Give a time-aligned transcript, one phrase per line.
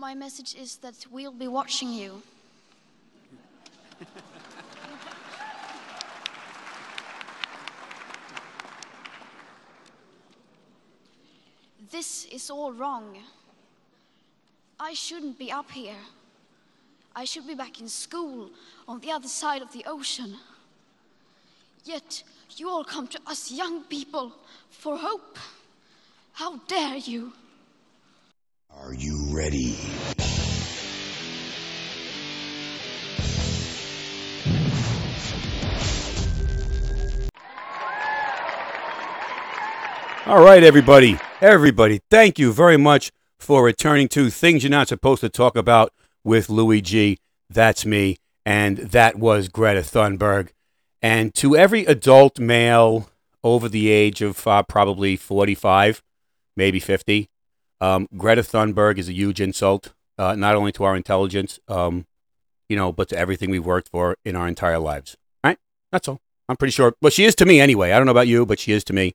[0.00, 2.22] My message is that we'll be watching you.
[11.92, 13.18] this is all wrong.
[14.80, 16.00] I shouldn't be up here.
[17.14, 18.48] I should be back in school
[18.88, 20.34] on the other side of the ocean.
[21.84, 22.22] Yet
[22.56, 24.32] you all come to us young people
[24.70, 25.36] for hope.
[26.32, 27.34] How dare you?
[28.70, 29.76] Are you ready?
[40.26, 41.18] All right, everybody.
[41.40, 45.92] Everybody, thank you very much for returning to Things You're Not Supposed to Talk About
[46.22, 47.18] with Louis G.
[47.48, 48.18] That's me.
[48.44, 50.50] And that was Greta Thunberg.
[51.02, 53.08] And to every adult male
[53.42, 56.02] over the age of uh, probably 45,
[56.56, 57.28] maybe 50,
[57.80, 62.06] um, Greta Thunberg is a huge insult, uh, not only to our intelligence, um,
[62.68, 65.16] you know, but to everything we've worked for in our entire lives.
[65.42, 65.58] Right?
[65.90, 66.20] That's all.
[66.48, 66.94] I'm pretty sure.
[67.00, 67.92] Well, she is to me anyway.
[67.92, 69.14] I don't know about you, but she is to me.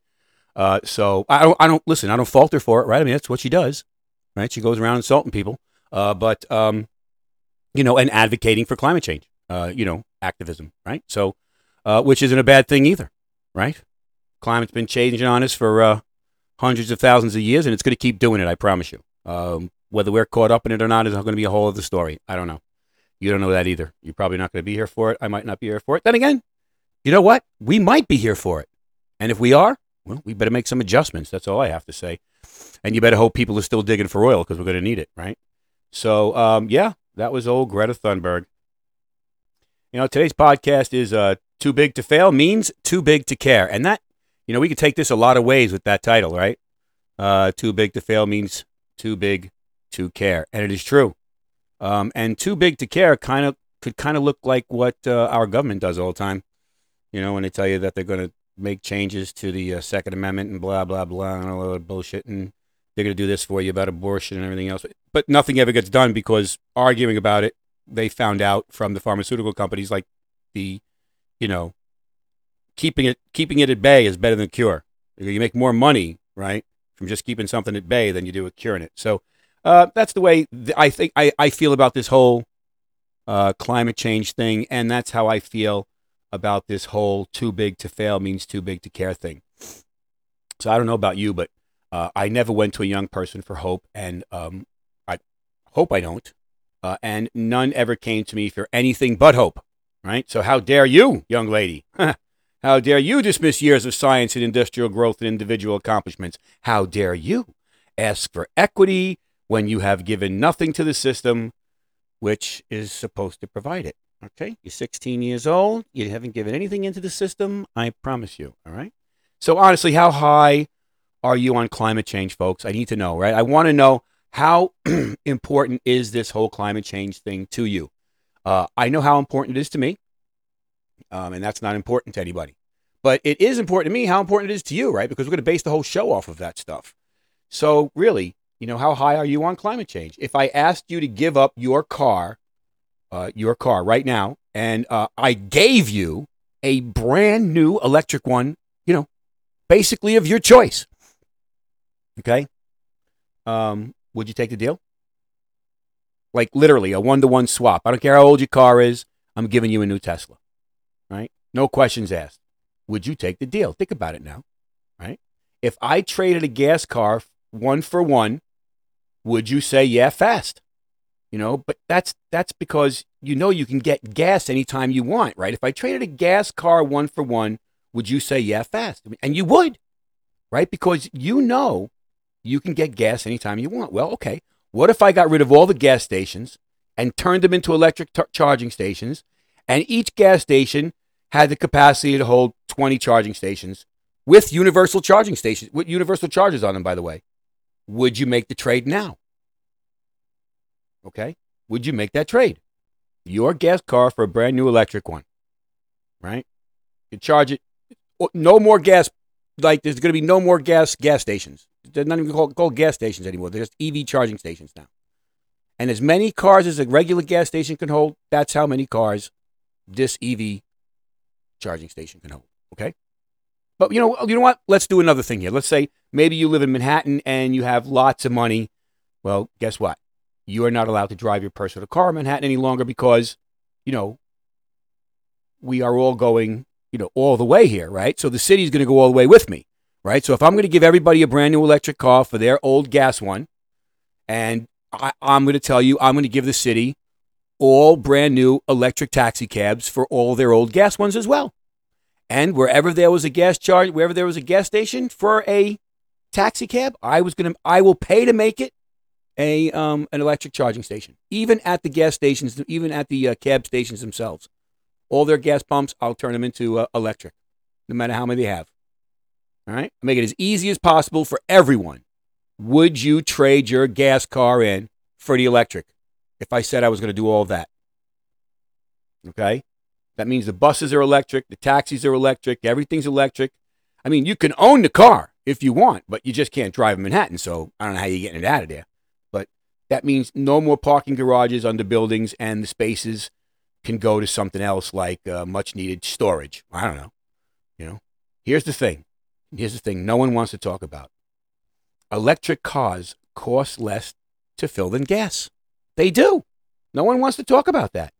[0.55, 2.09] Uh, so I don't, I don't listen.
[2.09, 3.01] I don't fault her for it, right?
[3.01, 3.83] I mean, that's what she does,
[4.35, 4.51] right?
[4.51, 5.59] She goes around insulting people,
[5.91, 6.87] uh, but um,
[7.73, 11.03] you know, and advocating for climate change, uh, you know, activism, right?
[11.07, 11.35] So,
[11.83, 13.11] uh, which isn't a bad thing either,
[13.53, 13.81] right?
[14.39, 15.99] Climate's been changing on us for uh,
[16.59, 18.47] hundreds of thousands of years, and it's going to keep doing it.
[18.47, 19.01] I promise you.
[19.25, 21.67] Um, whether we're caught up in it or not is going to be a whole
[21.67, 22.19] other story.
[22.27, 22.61] I don't know.
[23.19, 23.93] You don't know that either.
[24.01, 25.17] You're probably not going to be here for it.
[25.21, 26.03] I might not be here for it.
[26.03, 26.41] Then again,
[27.03, 27.43] you know what?
[27.59, 28.69] We might be here for it,
[29.19, 31.29] and if we are, well, we better make some adjustments.
[31.29, 32.19] That's all I have to say.
[32.83, 34.99] And you better hope people are still digging for oil because we're going to need
[34.99, 35.37] it, right?
[35.91, 38.45] So, um, yeah, that was old Greta Thunberg.
[39.91, 43.65] You know, today's podcast is uh, Too Big to Fail means Too Big to Care.
[43.71, 44.01] And that,
[44.47, 46.59] you know, we could take this a lot of ways with that title, right?
[47.17, 48.65] Uh, too Big to Fail means
[48.97, 49.51] Too Big
[49.91, 50.45] to Care.
[50.53, 51.15] And it is true.
[51.79, 55.27] Um, and Too Big to Care kind of could kind of look like what uh,
[55.27, 56.43] our government does all the time.
[57.11, 59.81] You know, when they tell you that they're going to make changes to the uh,
[59.81, 62.25] Second Amendment and blah, blah, blah, and all that bullshit.
[62.25, 62.51] And
[62.95, 64.85] they're going to do this for you about abortion and everything else.
[65.13, 67.53] But nothing ever gets done because arguing about it,
[67.87, 70.05] they found out from the pharmaceutical companies like
[70.53, 70.81] the,
[71.39, 71.73] you know,
[72.75, 74.83] keeping it keeping it at bay is better than cure.
[75.17, 76.65] You make more money, right,
[76.95, 78.91] from just keeping something at bay than you do with curing it.
[78.95, 79.21] So
[79.63, 82.43] uh, that's the way th- I think I, I feel about this whole
[83.27, 85.87] uh, climate change thing, and that's how I feel
[86.31, 89.41] about this whole too big to fail means too big to care thing.
[90.59, 91.49] So I don't know about you, but
[91.91, 94.65] uh, I never went to a young person for hope, and um,
[95.07, 95.19] I
[95.71, 96.33] hope I don't.
[96.83, 99.63] Uh, and none ever came to me for anything but hope,
[100.03, 100.29] right?
[100.29, 101.85] So how dare you, young lady?
[102.65, 106.39] how dare you dismiss years of science and industrial growth and individual accomplishments?
[106.61, 107.53] How dare you
[107.95, 111.51] ask for equity when you have given nothing to the system
[112.21, 113.95] which is supposed to provide it?
[114.23, 115.85] Okay, you're 16 years old.
[115.93, 117.67] You haven't given anything into the system.
[117.75, 118.55] I promise you.
[118.65, 118.91] All right.
[119.39, 120.65] So honestly, how high
[121.21, 122.65] are you on climate change, folks?
[122.65, 123.35] I need to know, right?
[123.35, 124.71] I want to know how
[125.25, 127.91] important is this whole climate change thing to you.
[128.43, 129.97] Uh, I know how important it is to me,
[131.11, 132.55] um, and that's not important to anybody.
[133.03, 135.07] But it is important to me how important it is to you, right?
[135.07, 136.95] Because we're going to base the whole show off of that stuff.
[137.49, 140.15] So really, you know, how high are you on climate change?
[140.17, 142.37] If I asked you to give up your car
[143.11, 146.25] uh, your car right now, and uh, I gave you
[146.63, 148.55] a brand new electric one,
[148.85, 149.07] you know,
[149.69, 150.85] basically of your choice.
[152.19, 152.47] Okay.
[153.45, 154.79] Um, would you take the deal?
[156.33, 157.83] Like literally a one to one swap.
[157.85, 159.05] I don't care how old your car is.
[159.35, 160.37] I'm giving you a new Tesla.
[161.55, 162.39] No questions asked.
[162.87, 163.73] Would you take the deal?
[163.73, 164.43] Think about it now.
[164.99, 165.19] Right?
[165.63, 168.41] If I traded a gas car one for one,
[169.23, 170.61] would you say yeah fast?
[171.35, 175.33] you know but that's that's because you know you can get gas anytime you want
[175.35, 177.59] right if i traded a gas car one for one
[177.91, 179.77] would you say yeah fast and you would
[180.49, 181.89] right because you know
[182.41, 184.39] you can get gas anytime you want well okay
[184.71, 186.57] what if i got rid of all the gas stations
[186.95, 189.25] and turned them into electric t- charging stations
[189.67, 190.93] and each gas station
[191.31, 193.85] had the capacity to hold 20 charging stations
[194.25, 197.21] with universal charging stations with universal chargers on them by the way
[197.87, 199.17] would you make the trade now
[201.05, 201.35] Okay.
[201.69, 202.59] Would you make that trade?
[203.25, 205.23] Your gas car for a brand new electric one,
[206.21, 206.45] right?
[207.11, 207.61] You charge it.
[208.19, 209.09] Oh, no more gas.
[209.59, 211.67] Like there's going to be no more gas gas stations.
[211.83, 213.49] They're not even called, called gas stations anymore.
[213.49, 214.87] They're just EV charging stations now.
[215.79, 219.31] And as many cars as a regular gas station can hold, that's how many cars
[219.87, 220.61] this EV
[221.59, 222.45] charging station can hold.
[222.73, 222.93] Okay.
[223.77, 224.59] But you know, oh, you know what?
[224.67, 225.51] Let's do another thing here.
[225.51, 228.69] Let's say maybe you live in Manhattan and you have lots of money.
[229.23, 229.97] Well, guess what?
[230.45, 233.37] you are not allowed to drive your personal car in Manhattan any longer because,
[233.85, 234.19] you know,
[235.61, 238.19] we are all going, you know, all the way here, right?
[238.19, 239.65] So the city is going to go all the way with me,
[240.03, 240.23] right?
[240.23, 242.91] So if I'm going to give everybody a brand new electric car for their old
[242.91, 243.47] gas one,
[244.27, 246.95] and I, I'm going to tell you, I'm going to give the city
[247.59, 251.53] all brand new electric taxi cabs for all their old gas ones as well.
[252.29, 255.77] And wherever there was a gas charge, wherever there was a gas station for a
[256.31, 258.73] taxi cab, I was gonna, I will pay to make it
[259.37, 261.17] a um, an electric charging station.
[261.29, 264.49] Even at the gas stations, even at the uh, cab stations themselves,
[265.09, 267.33] all their gas pumps, I'll turn them into uh, electric,
[267.87, 268.69] no matter how many they have.
[269.67, 272.03] All right, make it as easy as possible for everyone.
[272.59, 275.85] Would you trade your gas car in for the electric?
[276.39, 277.69] If I said I was going to do all that,
[279.29, 279.63] okay,
[280.17, 283.51] that means the buses are electric, the taxis are electric, everything's electric.
[284.03, 286.97] I mean, you can own the car if you want, but you just can't drive
[286.97, 287.37] in Manhattan.
[287.37, 288.85] So I don't know how you're getting it out of there.
[289.31, 289.47] But
[289.89, 293.29] that means no more parking garages under buildings, and the spaces
[293.83, 296.63] can go to something else like uh, much needed storage.
[296.71, 297.11] I don't know.
[297.77, 297.99] You know,
[298.43, 299.05] here's the thing.
[299.55, 301.11] Here's the thing no one wants to talk about.
[302.11, 304.13] Electric cars cost less
[304.57, 305.49] to fill than gas.
[305.97, 306.43] They do.
[306.93, 308.13] No one wants to talk about that.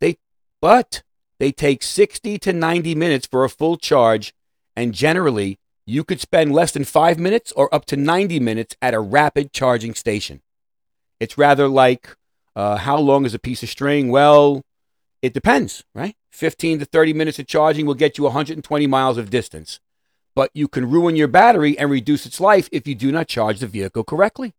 [0.00, 0.16] They,
[0.60, 1.02] but
[1.38, 4.34] they take 60 to 90 minutes for a full charge,
[4.76, 8.94] and generally, you could spend less than five minutes or up to 90 minutes at
[8.94, 10.42] a rapid charging station.
[11.20, 12.16] It's rather like
[12.54, 14.10] uh, how long is a piece of string?
[14.10, 14.62] Well,
[15.22, 16.16] it depends, right?
[16.30, 19.80] 15 to 30 minutes of charging will get you 120 miles of distance.
[20.34, 23.60] But you can ruin your battery and reduce its life if you do not charge
[23.60, 24.54] the vehicle correctly.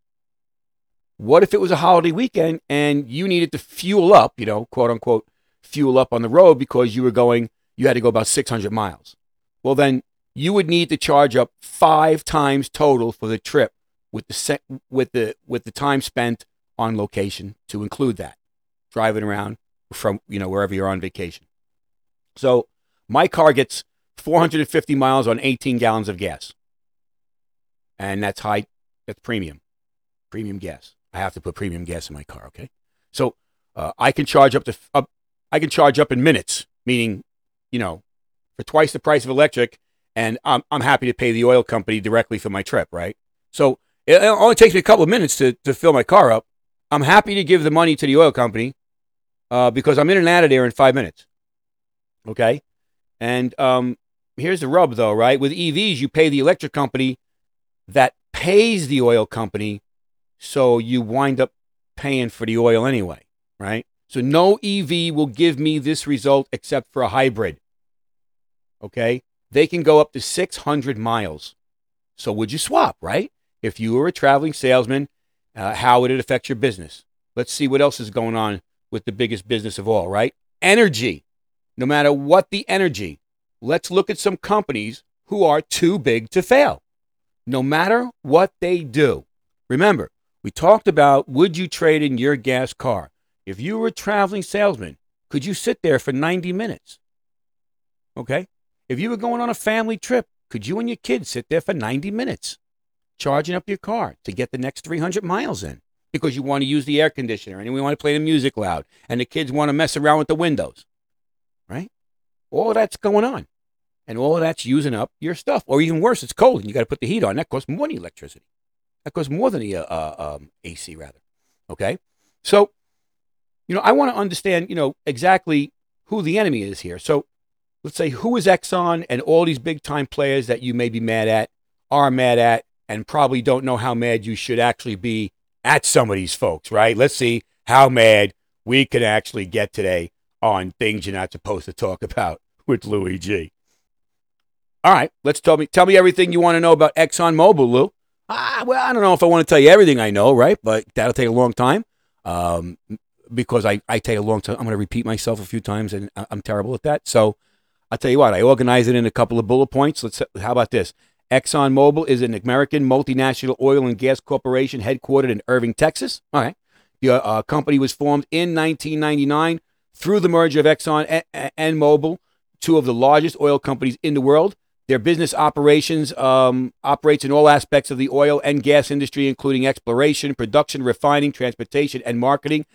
[1.20, 4.68] What if it was a holiday weekend and you needed to fuel up, you know,
[4.68, 5.28] quote unquote,
[5.62, 8.72] fuel up on the road because you were going, you had to go about 600
[8.72, 9.18] miles.
[9.62, 13.74] Well, then you would need to charge up five times total for the trip
[14.14, 16.46] with the with the with the time spent
[16.78, 18.38] on location to include that
[18.90, 19.58] driving around
[19.92, 21.46] from you know wherever you're on vacation.
[22.38, 22.70] So
[23.10, 23.84] my car gets
[24.16, 26.54] 450 miles on 18 gallons of gas,
[28.00, 28.68] and that's high.
[29.06, 29.60] That's premium,
[30.30, 30.96] premium gas.
[31.14, 32.48] I have to put premium gas in my car.
[32.48, 32.70] Okay,
[33.12, 33.36] so
[33.76, 35.10] uh, I can charge up to up
[35.52, 37.24] I can charge up in minutes, meaning,
[37.72, 38.04] you know,
[38.58, 39.80] for twice the price of electric,
[40.16, 43.18] and I'm, I'm happy to pay the oil company directly for my trip, right?
[43.52, 46.46] So it only takes me a couple of minutes to, to fill my car up.
[46.92, 48.74] I'm happy to give the money to the oil company
[49.52, 51.26] uh, because I'm in and out of there in five minutes.
[52.28, 52.62] Okay?
[53.20, 53.98] And um,
[54.38, 55.40] here's the rub, though, right?
[55.40, 57.18] With EVs, you pay the electric company
[57.88, 59.82] that pays the oil company,
[60.40, 61.52] so you wind up
[61.96, 63.22] paying for the oil anyway,
[63.60, 63.86] right?
[64.08, 67.60] So no EV will give me this result except for a hybrid.
[68.82, 69.22] Okay?
[69.52, 71.56] They can go up to 600 miles.
[72.18, 73.32] So would you swap, right?
[73.62, 75.10] If you were a traveling salesman,
[75.56, 77.04] uh, how would it affect your business?
[77.36, 80.34] Let's see what else is going on with the biggest business of all, right?
[80.62, 81.26] Energy.
[81.78, 83.20] No matter what the energy,
[83.62, 86.82] let's look at some companies who are too big to fail.
[87.46, 89.26] No matter what they do.
[89.70, 90.10] Remember,
[90.50, 93.12] we talked about would you trade in your gas car?
[93.46, 94.98] If you were a traveling salesman,
[95.30, 96.98] could you sit there for 90 minutes?
[98.18, 98.48] Okay.
[98.88, 101.62] If you were going on a family trip, could you and your kids sit there
[101.62, 102.58] for 90 minutes
[103.20, 105.82] charging up your car to get the next 300 miles in?
[106.12, 108.58] Because you want to use the air conditioner and we want to play the music
[108.58, 110.84] loud and the kids want to mess around with the windows,
[111.70, 111.92] right?
[112.50, 113.46] All that's going on.
[114.08, 115.64] And all that's using up your stuff.
[115.68, 117.36] Or even worse, it's cold and you got to put the heat on.
[117.36, 118.46] That costs than electricity.
[119.10, 121.18] That costs more than uh, uh, um, AC, rather.
[121.68, 121.98] Okay?
[122.44, 122.70] So
[123.68, 125.72] you know, I want to understand, you know, exactly
[126.06, 127.00] who the enemy is here.
[127.00, 127.26] So
[127.84, 131.00] let's say who is Exxon and all these big time players that you may be
[131.00, 131.50] mad at,
[131.90, 135.32] are mad at, and probably don't know how mad you should actually be
[135.64, 136.96] at some of these folks, right?
[136.96, 141.74] Let's see how mad we can actually get today on things you're not supposed to
[141.74, 143.54] talk about with Louis G.
[144.84, 147.92] All right, let's tell me tell me everything you want to know about ExxonMobil, Lou.
[148.30, 150.58] Ah, well, I don't know if I want to tell you everything I know, right?
[150.64, 151.84] But that'll take a long time.
[152.24, 152.78] Um,
[153.34, 154.56] because I, I take a long time.
[154.58, 157.08] I'm going to repeat myself a few times, and I'm terrible at that.
[157.08, 157.38] So
[157.92, 160.04] I'll tell you what, I organize it in a couple of bullet points.
[160.04, 160.22] Let's.
[160.40, 160.94] How about this?
[161.32, 166.22] ExxonMobil is an American multinational oil and gas corporation headquartered in Irving, Texas.
[166.34, 166.56] All right.
[167.02, 169.62] The uh, company was formed in 1999
[169.94, 172.18] through the merger of Exxon and, and Mobil,
[172.60, 174.56] two of the largest oil companies in the world.
[174.90, 179.68] Their business operations um, operates in all aspects of the oil and gas industry, including
[179.68, 182.66] exploration, production, refining, transportation, and marketing.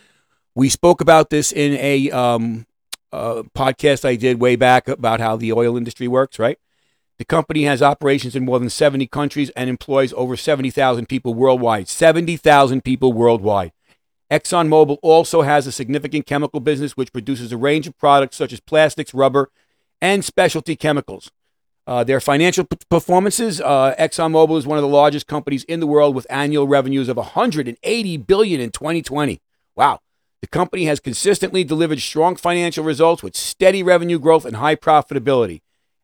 [0.55, 2.67] We spoke about this in a um,
[3.11, 6.57] uh, podcast I did way back about how the oil industry works, right?
[7.19, 11.89] The company has operations in more than 70 countries and employs over 70,000 people worldwide.
[11.89, 13.73] 70,000 people worldwide.
[14.31, 18.61] ExxonMobil also has a significant chemical business which produces a range of products such as
[18.61, 19.51] plastics, rubber,
[20.01, 21.33] and specialty chemicals.
[21.87, 25.87] Uh, their financial p- performances, uh, ExxonMobil is one of the largest companies in the
[25.87, 29.41] world with annual revenues of 180 billion in 2020.
[29.77, 30.01] Wow.
[30.41, 35.61] The company has consistently delivered strong financial results with steady revenue growth and high profitability.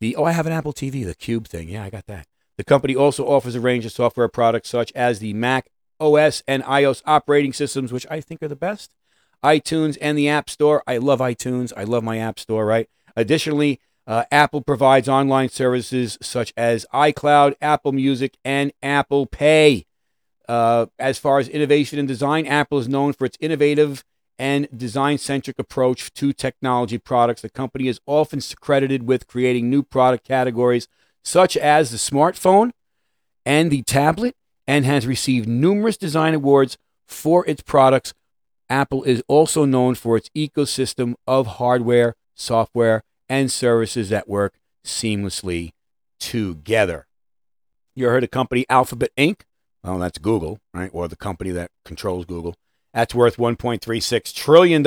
[0.00, 1.68] The oh, I have an Apple TV, the Cube thing.
[1.68, 2.26] Yeah, I got that.
[2.56, 5.68] The company also offers a range of software products such as the Mac
[6.00, 8.90] OS and iOS operating systems, which I think are the best
[9.44, 10.82] iTunes, and the App Store.
[10.86, 11.72] I love iTunes.
[11.76, 12.88] I love my App Store, right?
[13.16, 19.84] Additionally, uh, Apple provides online services such as iCloud, Apple Music, and Apple Pay.
[20.48, 24.04] Uh, as far as innovation and design, Apple is known for its innovative
[24.38, 27.42] and design centric approach to technology products.
[27.42, 30.88] The company is often credited with creating new product categories
[31.24, 32.70] such as the smartphone
[33.44, 38.14] and the tablet and has received numerous design awards for its products.
[38.70, 44.54] Apple is also known for its ecosystem of hardware, software, and services that work
[44.84, 45.72] seamlessly
[46.20, 47.06] together.
[47.94, 49.40] You heard of company Alphabet Inc.?
[49.82, 50.90] Well, that's Google, right?
[50.92, 52.54] Or the company that controls Google.
[52.92, 54.86] That's worth $1.36 trillion.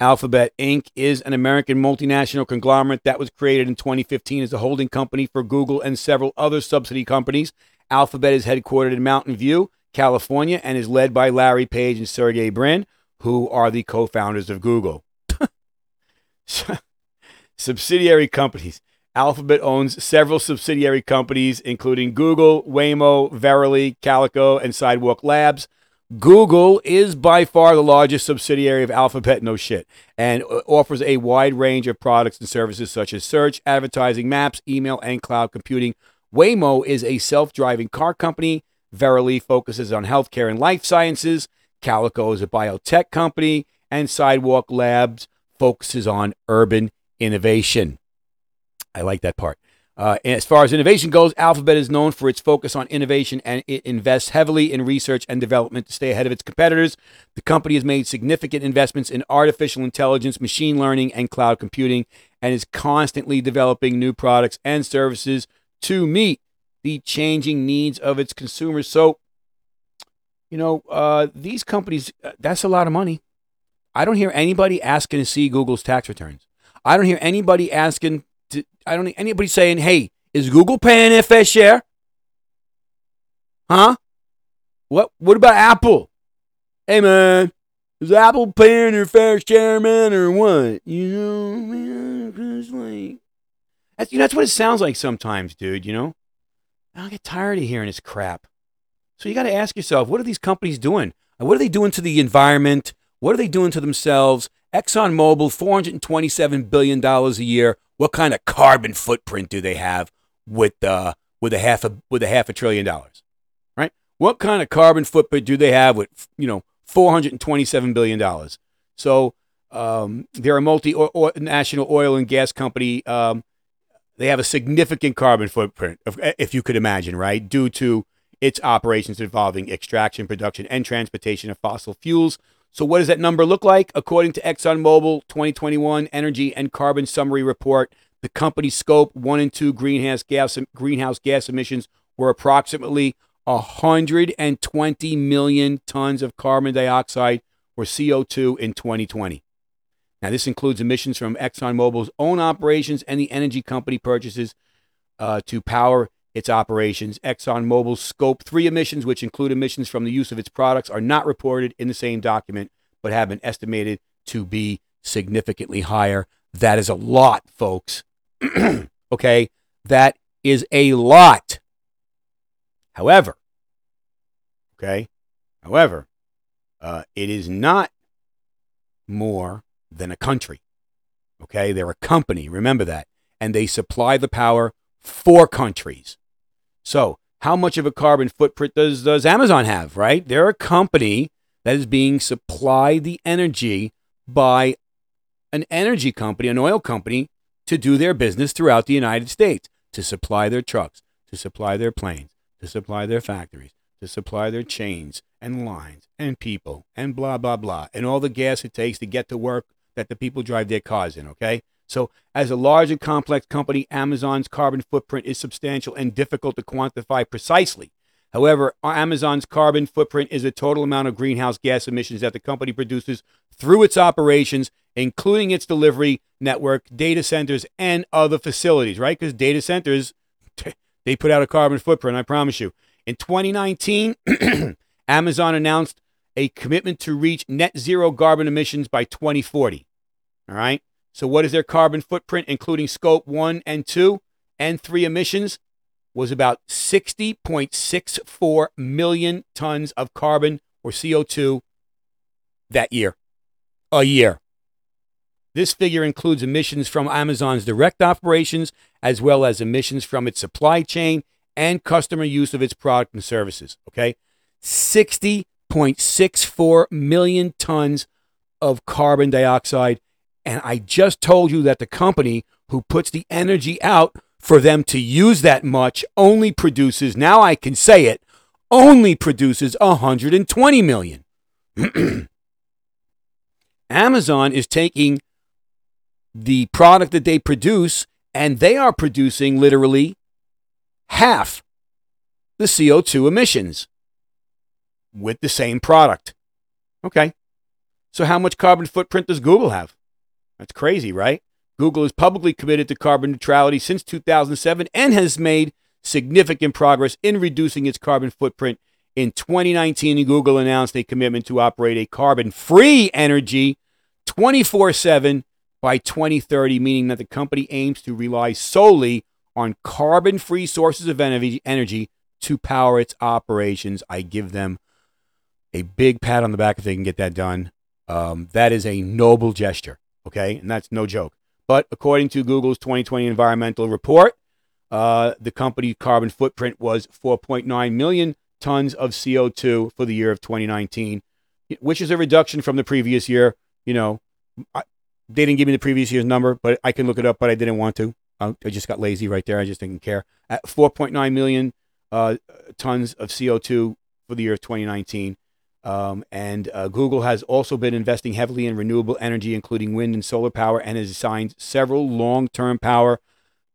[0.00, 0.86] Alphabet Inc.
[0.96, 5.42] is an American multinational conglomerate that was created in 2015 as a holding company for
[5.42, 7.52] Google and several other subsidy companies.
[7.90, 12.50] Alphabet is headquartered in Mountain View, California, and is led by Larry Page and Sergey
[12.50, 12.86] Brin,
[13.20, 15.04] who are the co founders of Google.
[17.56, 18.80] subsidiary companies.
[19.14, 25.68] Alphabet owns several subsidiary companies, including Google, Waymo, Verily, Calico, and Sidewalk Labs.
[26.18, 29.86] Google is by far the largest subsidiary of Alphabet, no shit,
[30.18, 34.60] and uh, offers a wide range of products and services such as search, advertising, maps,
[34.68, 35.94] email, and cloud computing.
[36.34, 38.64] Waymo is a self driving car company.
[38.92, 41.48] Verily focuses on healthcare and life sciences.
[41.80, 43.66] Calico is a biotech company.
[43.90, 45.28] And Sidewalk Labs
[45.58, 47.98] focuses on urban innovation.
[48.94, 49.58] I like that part.
[49.94, 53.62] Uh, as far as innovation goes, Alphabet is known for its focus on innovation and
[53.66, 56.96] it invests heavily in research and development to stay ahead of its competitors.
[57.34, 62.06] The company has made significant investments in artificial intelligence, machine learning, and cloud computing,
[62.40, 65.46] and is constantly developing new products and services
[65.82, 66.40] to meet
[66.82, 68.88] the changing needs of its consumers.
[68.88, 69.18] So,
[70.50, 73.20] you know, uh, these companies, uh, that's a lot of money.
[73.94, 76.46] I don't hear anybody asking to see Google's tax returns.
[76.84, 81.10] I don't hear anybody asking to, I don't hear anybody saying, hey, is Google paying
[81.10, 81.82] their fair share?
[83.70, 83.96] Huh?
[84.88, 86.10] What what about Apple?
[86.86, 87.52] Hey man,
[88.00, 90.82] is Apple paying their fair share, man, or what?
[90.84, 92.32] You know, man,
[92.72, 93.18] like
[93.96, 96.14] that's you know, that's what it sounds like sometimes, dude, you know?
[96.94, 98.46] I get tired of hearing this crap.
[99.18, 101.14] So you gotta ask yourself, what are these companies doing?
[101.38, 102.92] What are they doing to the environment?
[103.20, 104.48] What are they doing to themselves?
[104.74, 105.48] ExxonMobil,
[106.00, 107.76] $427 billion a year.
[107.96, 110.10] What kind of carbon footprint do they have
[110.46, 113.22] with, uh, with, a half a, with a half a trillion dollars?
[113.76, 113.92] Right?
[114.18, 118.48] What kind of carbon footprint do they have with, you know, $427 billion?
[118.96, 119.34] So
[119.70, 123.04] um, they're a multinational oil and gas company.
[123.06, 123.44] Um,
[124.22, 127.48] they have a significant carbon footprint, eh, if you could imagine, right?
[127.48, 128.06] Due to
[128.40, 132.38] its operations involving extraction, production, and transportation of fossil fuels,
[132.74, 133.92] so, what does that number look like?
[133.94, 139.74] According to ExxonMobil 2021 Energy and Carbon Summary Report, the company's scope one and two
[139.74, 147.42] greenhouse gas greenhouse gas emissions were approximately 120 million tons of carbon dioxide
[147.76, 149.42] or CO2 in 2020.
[150.22, 154.54] Now, this includes emissions from ExxonMobil's own operations and the energy company purchases
[155.18, 157.18] uh, to power its operations.
[157.24, 161.26] ExxonMobil's Scope 3 emissions, which include emissions from the use of its products, are not
[161.26, 162.70] reported in the same document,
[163.02, 166.28] but have been estimated to be significantly higher.
[166.54, 168.04] That is a lot, folks.
[169.12, 169.50] okay?
[169.84, 171.58] That is a lot.
[172.92, 173.36] However,
[174.78, 175.08] okay?
[175.64, 176.06] However,
[176.80, 177.90] uh, it is not
[179.08, 179.64] more
[179.98, 180.60] than a country.
[181.42, 181.72] Okay?
[181.72, 182.48] They're a company.
[182.48, 183.06] Remember that.
[183.40, 186.16] And they supply the power for countries.
[186.84, 190.26] So, how much of a carbon footprint does, does Amazon have, right?
[190.26, 191.28] They're a company
[191.64, 193.92] that is being supplied the energy
[194.28, 194.76] by
[195.52, 197.28] an energy company, an oil company,
[197.66, 201.92] to do their business throughout the United States, to supply their trucks, to supply their
[201.92, 207.38] planes, to supply their factories, to supply their chains and lines and people and blah,
[207.38, 210.42] blah, blah, and all the gas it takes to get to work that the people
[210.42, 211.62] drive their cars in, okay?
[211.86, 216.62] So, as a large and complex company, Amazon's carbon footprint is substantial and difficult to
[216.62, 217.92] quantify precisely.
[218.32, 222.72] However, Amazon's carbon footprint is the total amount of greenhouse gas emissions that the company
[222.72, 223.22] produces
[223.54, 229.18] through its operations, including its delivery network, data centers, and other facilities, right?
[229.18, 230.14] Because data centers,
[231.04, 232.72] they put out a carbon footprint, I promise you.
[233.06, 234.16] In 2019,
[235.08, 236.00] Amazon announced
[236.36, 239.86] a commitment to reach net zero carbon emissions by 2040.
[240.48, 240.82] All right.
[241.12, 244.20] So, what is their carbon footprint, including scope one and two
[244.58, 245.58] and three emissions?
[246.14, 251.62] Was about 60.64 million tons of carbon or CO2
[252.68, 253.16] that year.
[253.90, 254.38] A year.
[255.54, 260.82] This figure includes emissions from Amazon's direct operations, as well as emissions from its supply
[260.82, 261.22] chain
[261.56, 263.76] and customer use of its product and services.
[263.88, 264.16] Okay?
[265.72, 268.06] 60.64 million tons
[268.60, 270.00] of carbon dioxide
[270.44, 274.84] and I just told you that the company who puts the energy out for them
[274.84, 278.22] to use that much only produces, now I can say it,
[278.70, 281.24] only produces 120 million.
[283.90, 285.20] Amazon is taking
[286.34, 290.16] the product that they produce and they are producing literally
[291.10, 291.62] half
[292.58, 293.86] the CO2 emissions
[295.14, 296.34] with the same product.
[297.04, 297.32] Okay.
[298.12, 299.96] So, how much carbon footprint does Google have?
[300.58, 301.42] That's crazy, right?
[301.78, 305.72] Google is publicly committed to carbon neutrality since 2007 and has made
[306.02, 308.78] significant progress in reducing its carbon footprint.
[309.16, 313.78] In 2019, Google announced a commitment to operate a carbon free energy
[314.26, 315.44] 24 7
[315.80, 319.24] by 2030, meaning that the company aims to rely solely
[319.56, 324.02] on carbon free sources of energy to power its operations.
[324.08, 324.78] I give them
[325.74, 327.72] a big pat on the back if they can get that done.
[328.08, 330.56] Um, that is a noble gesture, okay?
[330.56, 331.34] And that's no joke.
[331.66, 334.34] But according to Google's 2020 environmental report,
[334.90, 340.40] uh, the company's carbon footprint was 4.9 million tons of CO2 for the year of
[340.40, 341.22] 2019,
[341.80, 343.54] which is a reduction from the previous year.
[343.86, 344.20] You know,
[344.74, 344.82] I,
[345.28, 347.48] they didn't give me the previous year's number, but I can look it up, but
[347.48, 348.14] I didn't want to.
[348.38, 349.58] I, I just got lazy right there.
[349.58, 350.24] I just didn't care.
[350.50, 351.72] At 4.9 million
[352.10, 352.36] uh,
[352.76, 353.96] tons of CO2
[354.28, 355.36] for the year of 2019.
[355.84, 360.24] Um, and uh, Google has also been investing heavily in renewable energy, including wind and
[360.24, 363.20] solar power, and has signed several long term power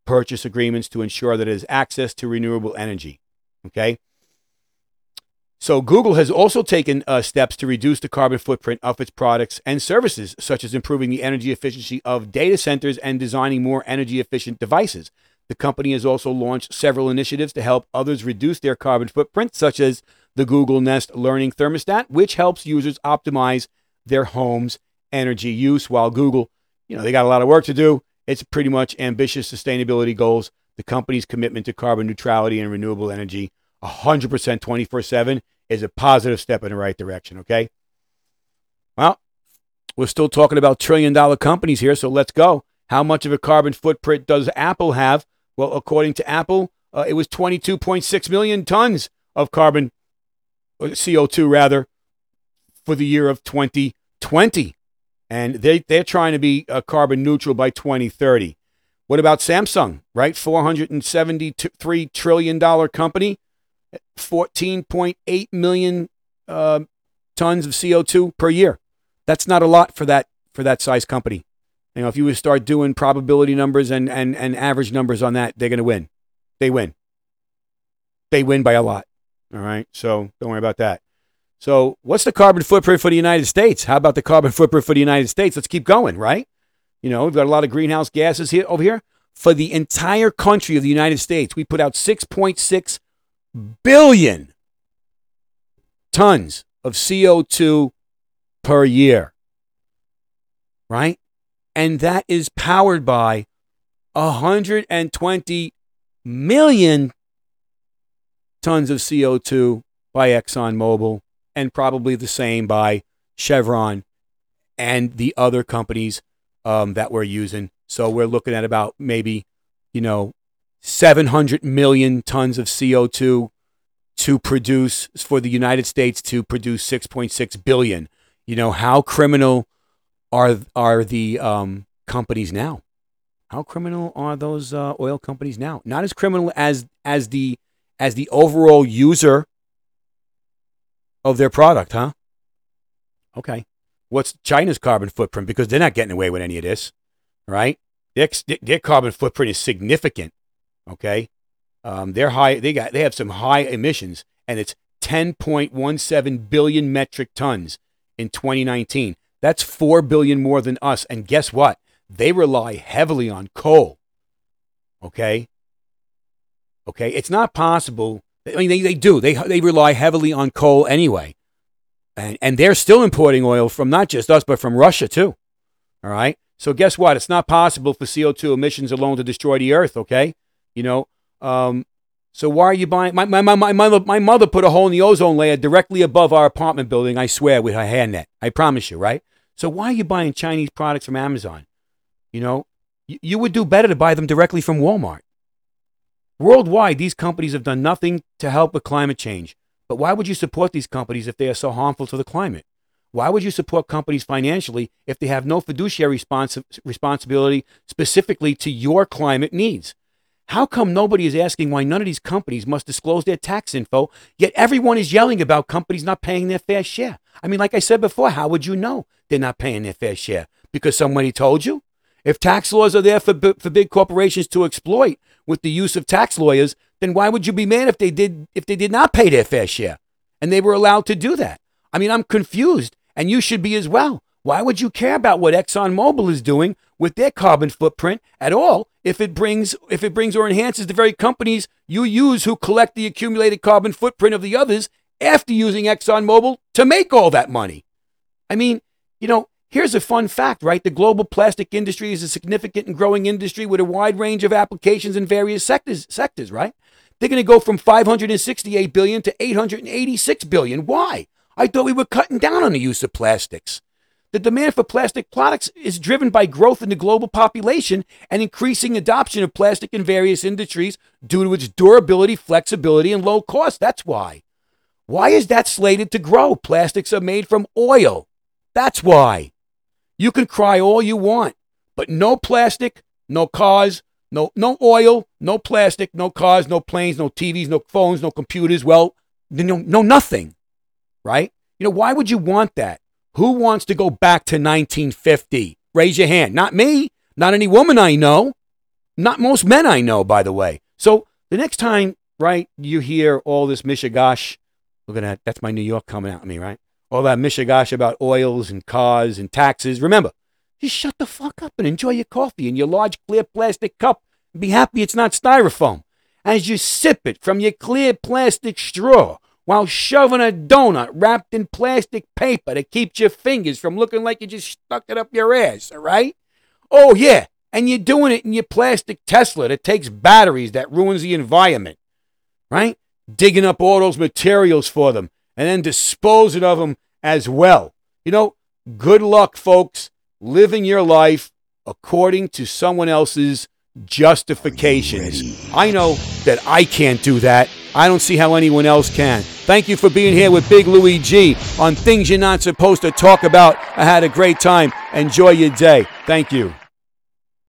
[0.05, 3.19] purchase agreements to ensure that it has access to renewable energy.
[3.65, 3.99] Okay.
[5.59, 9.59] So, Google has also taken uh, steps to reduce the carbon footprint of its products
[9.65, 14.19] and services, such as improving the energy efficiency of data centers and designing more energy
[14.19, 15.11] efficient devices.
[15.49, 19.79] The company has also launched several initiatives to help others reduce their carbon footprint, such
[19.79, 20.03] as
[20.37, 23.67] the Google Nest Learning Thermostat, which helps users optimize
[24.05, 24.77] their home's
[25.11, 25.89] energy use.
[25.89, 26.51] While Google,
[26.87, 30.15] you know, they got a lot of work to do, it's pretty much ambitious sustainability
[30.15, 30.51] goals.
[30.77, 33.51] The company's commitment to carbon neutrality and renewable energy,
[33.83, 37.69] 100% 24 7, is a positive step in the right direction, okay?
[38.95, 39.19] Well,
[39.95, 42.63] we're still talking about trillion dollar companies here, so let's go.
[42.89, 45.25] How much of a carbon footprint does Apple have?
[45.57, 49.91] Well, according to Apple, uh, it was 22.6 million tons of carbon
[50.79, 51.87] CO2 rather,
[52.85, 54.75] for the year of 2020.
[55.29, 58.55] And they, they're trying to be uh, carbon neutral by 2030.
[59.07, 60.33] What about Samsung, right?
[60.33, 62.59] $473 trillion
[62.89, 63.39] company,
[64.17, 66.09] 14.8 million
[66.47, 66.81] uh,
[67.35, 68.79] tons of CO2 per year.
[69.25, 71.45] That's not a lot for that for that size company.
[71.95, 75.33] You know, if you would start doing probability numbers and, and, and average numbers on
[75.33, 76.09] that, they're going to win.
[76.59, 76.93] They win.
[78.31, 79.05] They win by a lot.
[79.53, 79.87] All right.
[79.93, 81.01] So don't worry about that.
[81.59, 83.85] So what's the carbon footprint for the United States?
[83.85, 85.55] How about the carbon footprint for the United States?
[85.55, 86.47] Let's keep going, right?
[87.01, 89.01] You know, we've got a lot of greenhouse gases here over here.
[89.33, 92.99] For the entire country of the United States, we put out 6.6
[93.83, 94.53] billion
[96.11, 97.91] tons of CO2
[98.63, 99.33] per year.
[100.89, 101.19] Right?
[101.75, 103.45] And that is powered by
[104.13, 105.73] 120
[106.25, 107.13] million
[108.67, 109.81] tons of CO2
[110.13, 111.21] by ExxonMobil
[111.55, 113.01] and probably the same by
[113.37, 114.03] Chevron
[114.77, 116.21] and the other companies
[116.65, 117.71] um, that we're using.
[117.87, 119.45] So we're looking at about maybe,
[119.93, 120.33] you know,
[120.81, 123.51] 700 million tons of CO2
[124.17, 128.09] to produce for the United States to produce 6.6 billion.
[128.45, 129.65] You know, how criminal
[130.33, 132.81] are are the um, companies now?
[133.47, 135.81] How criminal are those uh, oil companies now?
[135.85, 137.57] Not as criminal as as the
[137.99, 139.45] as the overall user
[141.23, 142.13] of their product, huh?
[143.35, 143.65] Okay.
[144.09, 145.47] What's China's carbon footprint?
[145.47, 146.91] Because they're not getting away with any of this,
[147.47, 147.77] right?
[148.15, 148.29] Their,
[148.61, 150.33] their carbon footprint is significant.
[150.89, 151.29] Okay.
[151.83, 152.59] Um, they're high.
[152.59, 152.93] They got.
[152.93, 157.77] They have some high emissions, and it's 10.17 billion metric tons
[158.17, 159.15] in 2019.
[159.41, 161.05] That's four billion more than us.
[161.05, 161.79] And guess what?
[162.09, 163.99] They rely heavily on coal.
[165.03, 165.47] Okay.
[166.87, 168.21] Okay, it's not possible.
[168.47, 169.19] I mean, they, they do.
[169.19, 171.35] They they rely heavily on coal anyway,
[172.15, 175.35] and and they're still importing oil from not just us but from Russia too.
[176.03, 176.37] All right.
[176.59, 177.17] So guess what?
[177.17, 179.97] It's not possible for CO2 emissions alone to destroy the Earth.
[179.97, 180.33] Okay,
[180.75, 181.07] you know.
[181.41, 181.85] Um,
[182.33, 183.15] so why are you buying?
[183.15, 186.01] My my, my, my, mother, my mother put a hole in the ozone layer directly
[186.01, 187.17] above our apartment building.
[187.17, 188.27] I swear with her hair net.
[188.41, 189.21] I promise you, right?
[189.55, 191.65] So why are you buying Chinese products from Amazon?
[192.31, 192.67] You know,
[193.07, 195.21] you, you would do better to buy them directly from Walmart.
[196.39, 199.57] Worldwide, these companies have done nothing to help with climate change.
[199.89, 202.63] But why would you support these companies if they are so harmful to the climate?
[203.11, 208.69] Why would you support companies financially if they have no fiduciary responsi- responsibility specifically to
[208.69, 209.95] your climate needs?
[210.49, 214.11] How come nobody is asking why none of these companies must disclose their tax info,
[214.37, 217.17] yet everyone is yelling about companies not paying their fair share?
[217.41, 220.15] I mean, like I said before, how would you know they're not paying their fair
[220.15, 220.47] share?
[220.71, 221.81] Because somebody told you?
[222.23, 226.05] If tax laws are there for, for big corporations to exploit with the use of
[226.05, 229.13] tax lawyers, then why would you be mad if they did if they did not
[229.13, 229.97] pay their fair share
[230.41, 231.59] and they were allowed to do that?
[231.93, 234.21] I mean, I'm confused, and you should be as well.
[234.43, 238.87] Why would you care about what ExxonMobil is doing with their carbon footprint at all
[239.03, 242.95] if it brings if it brings or enhances the very companies you use who collect
[242.95, 247.85] the accumulated carbon footprint of the others after using ExxonMobil to make all that money?
[248.49, 248.81] I mean,
[249.19, 250.83] you know, here's a fun fact, right?
[250.83, 254.53] The global plastic industry is a significant and growing industry with a wide range of
[254.53, 256.73] applications in various sectors, sectors, right?
[257.19, 260.85] They're going to go from 568 billion to 886 billion.
[260.85, 261.27] Why?
[261.55, 263.81] I thought we were cutting down on the use of plastics.
[264.33, 268.95] The demand for plastic products is driven by growth in the global population and increasing
[268.95, 273.79] adoption of plastic in various industries due to its durability, flexibility, and low cost.
[273.79, 274.43] That's why.
[275.05, 276.55] Why is that slated to grow?
[276.55, 278.27] Plastics are made from oil.
[278.75, 279.53] That's why.
[280.17, 281.55] You can cry all you want,
[281.95, 284.01] but no plastic, no cars,
[284.31, 288.83] no no oil, no plastic, no cars, no planes, no TVs, no phones, no computers.
[288.83, 289.15] Well,
[289.49, 290.55] no, no nothing,
[291.23, 291.51] right?
[291.79, 292.99] You know why would you want that?
[293.35, 295.77] Who wants to go back to 1950?
[295.93, 296.53] Raise your hand.
[296.53, 297.09] Not me.
[297.35, 298.53] Not any woman I know.
[299.15, 300.81] Not most men I know, by the way.
[300.97, 304.57] So the next time, right, you hear all this mishigash,
[305.07, 305.39] look at that.
[305.45, 306.79] That's my New York coming out of me, right?
[307.09, 310.01] All that mishigash about oils and cars and taxes.
[310.01, 310.31] Remember,
[310.81, 314.21] just shut the fuck up and enjoy your coffee in your large clear plastic cup
[314.53, 316.03] and be happy it's not styrofoam.
[316.43, 321.67] As you sip it from your clear plastic straw while shoving a donut wrapped in
[321.67, 325.53] plastic paper to keep your fingers from looking like you just stuck it up your
[325.53, 326.35] ass, all right?
[326.91, 331.21] Oh, yeah, and you're doing it in your plastic Tesla that takes batteries that ruins
[331.21, 331.99] the environment,
[332.71, 332.97] right?
[333.33, 337.93] Digging up all those materials for them and then disposing of them as well.
[338.23, 338.55] You know,
[338.97, 341.51] good luck, folks, living your life
[341.85, 343.67] according to someone else's
[344.05, 345.69] justifications.
[345.73, 346.13] I know
[346.45, 347.69] that I can't do that.
[347.95, 349.41] I don't see how anyone else can.
[349.41, 353.11] Thank you for being here with Big Louie G on things you're not supposed to
[353.11, 353.75] talk about.
[353.97, 354.93] I had a great time.
[355.13, 356.05] Enjoy your day.
[356.27, 356.73] Thank you.